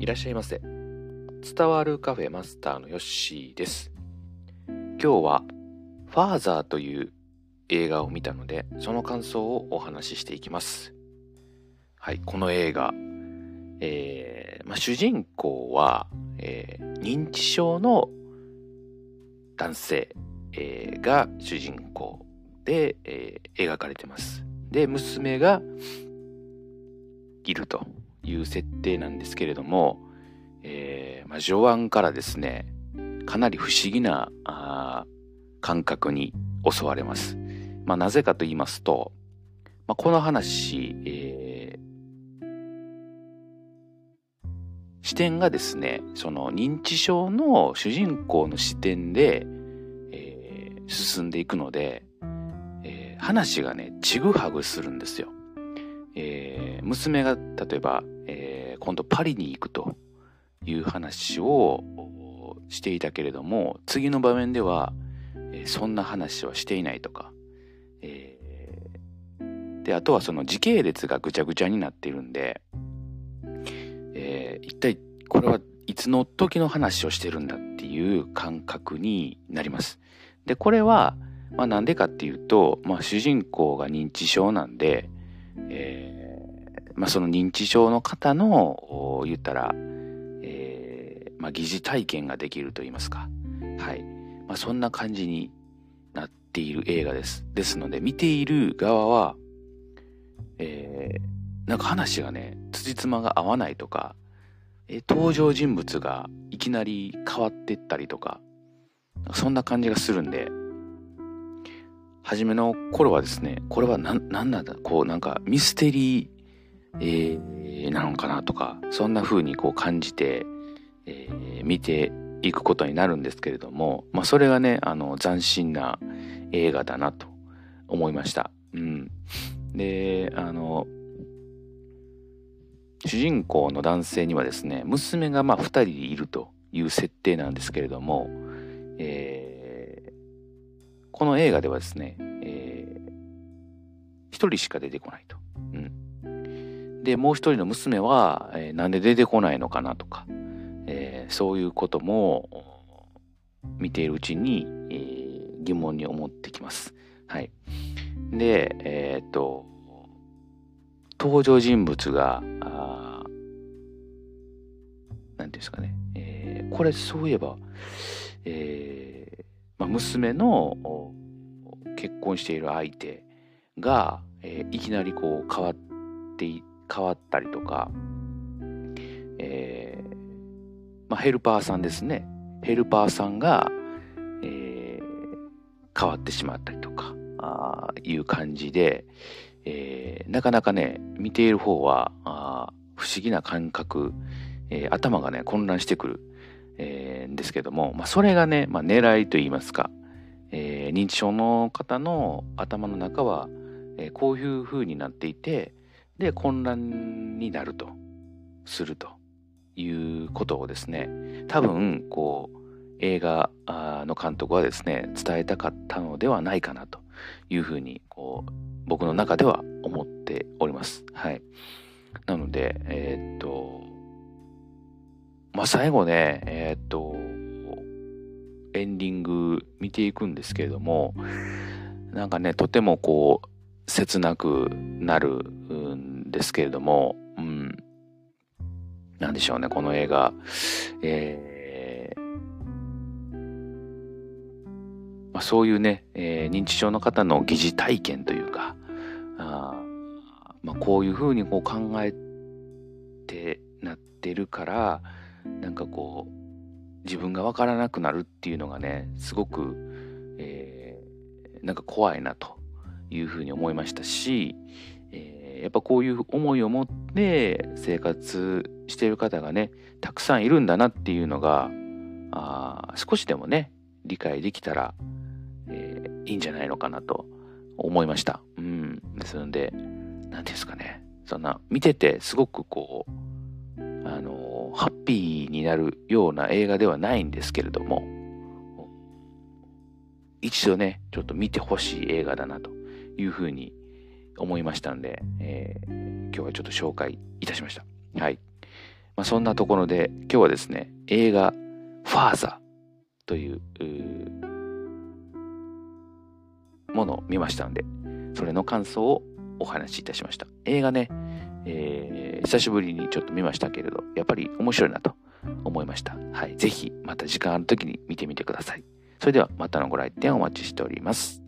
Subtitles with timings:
[0.00, 0.60] いらっしゃいませ。
[0.60, 3.90] 伝わるカフェマスターのヨッシーです。
[4.68, 5.42] 今日は、
[6.06, 7.12] ファーザーという
[7.68, 10.94] 映画を見たので、その感想をお話ししていきます。
[11.98, 12.92] はい、この映画、
[13.80, 16.06] えーまあ、主人公は、
[16.38, 18.08] えー、認知症の
[19.56, 20.14] 男性、
[20.52, 22.24] えー、が主人公
[22.64, 24.44] で、え、描かれてます。
[24.70, 25.60] で、娘が
[27.42, 27.84] いると
[28.28, 29.98] いう設定なんですけれども、
[30.62, 32.66] えーまあ、序盤からですね、
[33.26, 35.04] かなり不思議なあ
[35.60, 36.32] 感覚に
[36.68, 37.36] 襲われます。
[37.84, 39.12] まあ、なぜかと言いますと、
[39.86, 42.48] まあ、この話、えー、
[45.02, 49.46] 視点がですね、その認知症の主人公の視点で、
[50.12, 52.04] えー、進んでいくので、
[52.84, 55.28] えー、話がね、ちぐはぐするんですよ。
[56.20, 59.96] えー、娘が例えば、えー、今度パリに行くと
[60.66, 61.84] いう話を
[62.68, 64.92] していたけれども次の場面では、
[65.52, 67.30] えー、そんな話はしていないとか、
[68.02, 72.62] えー、であとはその時系列がぐちゃぐちゃになっているんで、
[74.14, 80.00] えー、一体これはいつの時の話をしてるんだっていう感覚になります。
[80.46, 81.16] でこれは
[81.52, 85.08] まあ、でかっていうと、まあ、主人公が認知症なんで、
[85.70, 89.72] えー、まあ、その認知症の方の言ったら、
[90.42, 93.28] えー、まあ、疑似体験ができると言いますか、
[93.78, 94.02] はい
[94.46, 95.52] まあ、そんな感じに
[96.14, 97.44] なっている映画です。
[97.54, 99.36] ですので見ている側は、
[100.58, 104.16] えー、なんか話がね辻褄が合わないとか、
[104.88, 108.40] え登場人物がいきなり変わってったりとか
[109.34, 110.48] そんな感じがするんで
[112.28, 116.28] 初めの頃はですね、これは何なんだ、こうなんかミステリー、
[117.00, 120.44] えー、なのかなとか、そんな風にこう感じて、
[121.06, 122.12] えー、見て
[122.42, 125.98] いくことになるんですけれども、まあそれがね、あの斬新な
[126.52, 127.28] 映画だなと
[127.86, 128.50] 思いました。
[128.74, 129.10] うん。
[129.72, 130.86] で、あの、
[133.06, 138.28] 主人公の男性にはですね、娘がまあ2人いるという設定なんですけれども、
[141.18, 143.10] この映画ではですね、えー、
[144.30, 145.36] 一人しか出てこないと。
[145.74, 150.26] うん、で、もう一人の娘は、えー、なんで出てこないのかなとか、
[150.86, 152.48] えー、そういうことも
[153.78, 156.94] 見ているうちに、えー、疑問に思ってきます。
[157.26, 157.50] はい。
[158.30, 159.66] で、え、っと、
[161.18, 163.24] 登場人物が、あ
[165.36, 167.56] なんていうんですかね、え、これそういえば、
[168.44, 169.37] えー、
[169.78, 170.76] まあ、娘の
[171.96, 173.22] 結婚している相手
[173.78, 175.74] が、えー、いきなりこう変わっ
[176.36, 176.46] て
[176.92, 177.90] 変わったりとか、
[179.38, 180.16] えー
[181.08, 182.26] まあ、ヘルパーさんですね。
[182.62, 183.70] ヘルパーさんが、
[184.42, 189.04] えー、変わってしまったりとかあいう感じで、
[189.64, 194.12] えー、なかなかね見ている方はあ不思議な感覚、
[194.70, 196.20] えー、頭がね混乱してくる
[196.78, 199.90] えー、ですけども、まあ、それがね、まあ、狙いといいますか、
[200.50, 203.48] えー、認知症の方の頭の中は、
[203.98, 205.74] えー、こういう風になっていて
[206.18, 207.90] で混乱になると
[208.64, 209.08] すると
[209.76, 211.08] いうことをですね
[211.48, 212.58] 多分こう
[213.00, 217.00] 映画の監督はですね伝えたかったのではないかなと
[217.48, 218.52] いうふうにこう
[218.86, 221.04] 僕の中では思っております。
[221.12, 221.42] はい、
[222.26, 223.97] なのでえー、っと
[225.58, 227.16] まあ、最後ね、えー、っと、
[228.74, 231.14] エンディング見ていくんですけれども、
[232.12, 237.76] なんかね、とてもこう、切なくなるんですけれども、うん、
[239.18, 240.32] なんでしょうね、この映画。
[241.02, 242.20] えー
[245.32, 248.76] まあ、そういうね、えー、認知症の方の疑似体験というか、
[249.38, 249.74] あ
[250.62, 252.14] まあ、こういうふうにこう考え
[253.26, 255.02] てなってるから、
[255.60, 259.74] なんかこう自分が分からなくなるっていうのがねすごく、
[260.38, 262.58] えー、なんか怖いなと
[263.10, 264.54] いうふうに思いましたし、
[265.12, 271.70] えー、やっぱこういう思いを持って生活している方がねたくさんいるんだなっていうのが
[272.30, 273.72] あ少しでもね
[274.04, 274.94] 理解できたら、
[275.68, 277.26] えー、いいんじゃないのかなと
[277.76, 278.40] 思いました。
[278.56, 279.72] うん、ですので
[280.30, 288.04] 何ですかねそんな見ててすごくこうあのハッピーになるような映画ではないんですけれども、
[290.40, 292.70] 一度ね、ちょっと見てほしい映画だなと
[293.16, 293.72] いうふうに
[294.38, 297.84] 思いましたんで、えー、今日はちょっと紹介いたしました。
[298.18, 298.38] はい。
[299.16, 301.52] まあ、そんなところで今日はですね、映画、
[302.04, 303.60] ファーザーという
[306.94, 307.84] ものを見ましたので、
[308.34, 309.22] それの感想を
[309.58, 310.46] お話しいたしました。
[310.64, 311.08] 映画ね、
[311.64, 315.14] えー、久しぶりにちょっと見ましたけれど、やっぱり面白いなと
[315.64, 316.16] 思いました。
[316.32, 316.56] はい。
[316.56, 318.84] ぜひ、また時間ある時に見てみてください。
[319.20, 321.47] それでは、またのご来店お待ちしております。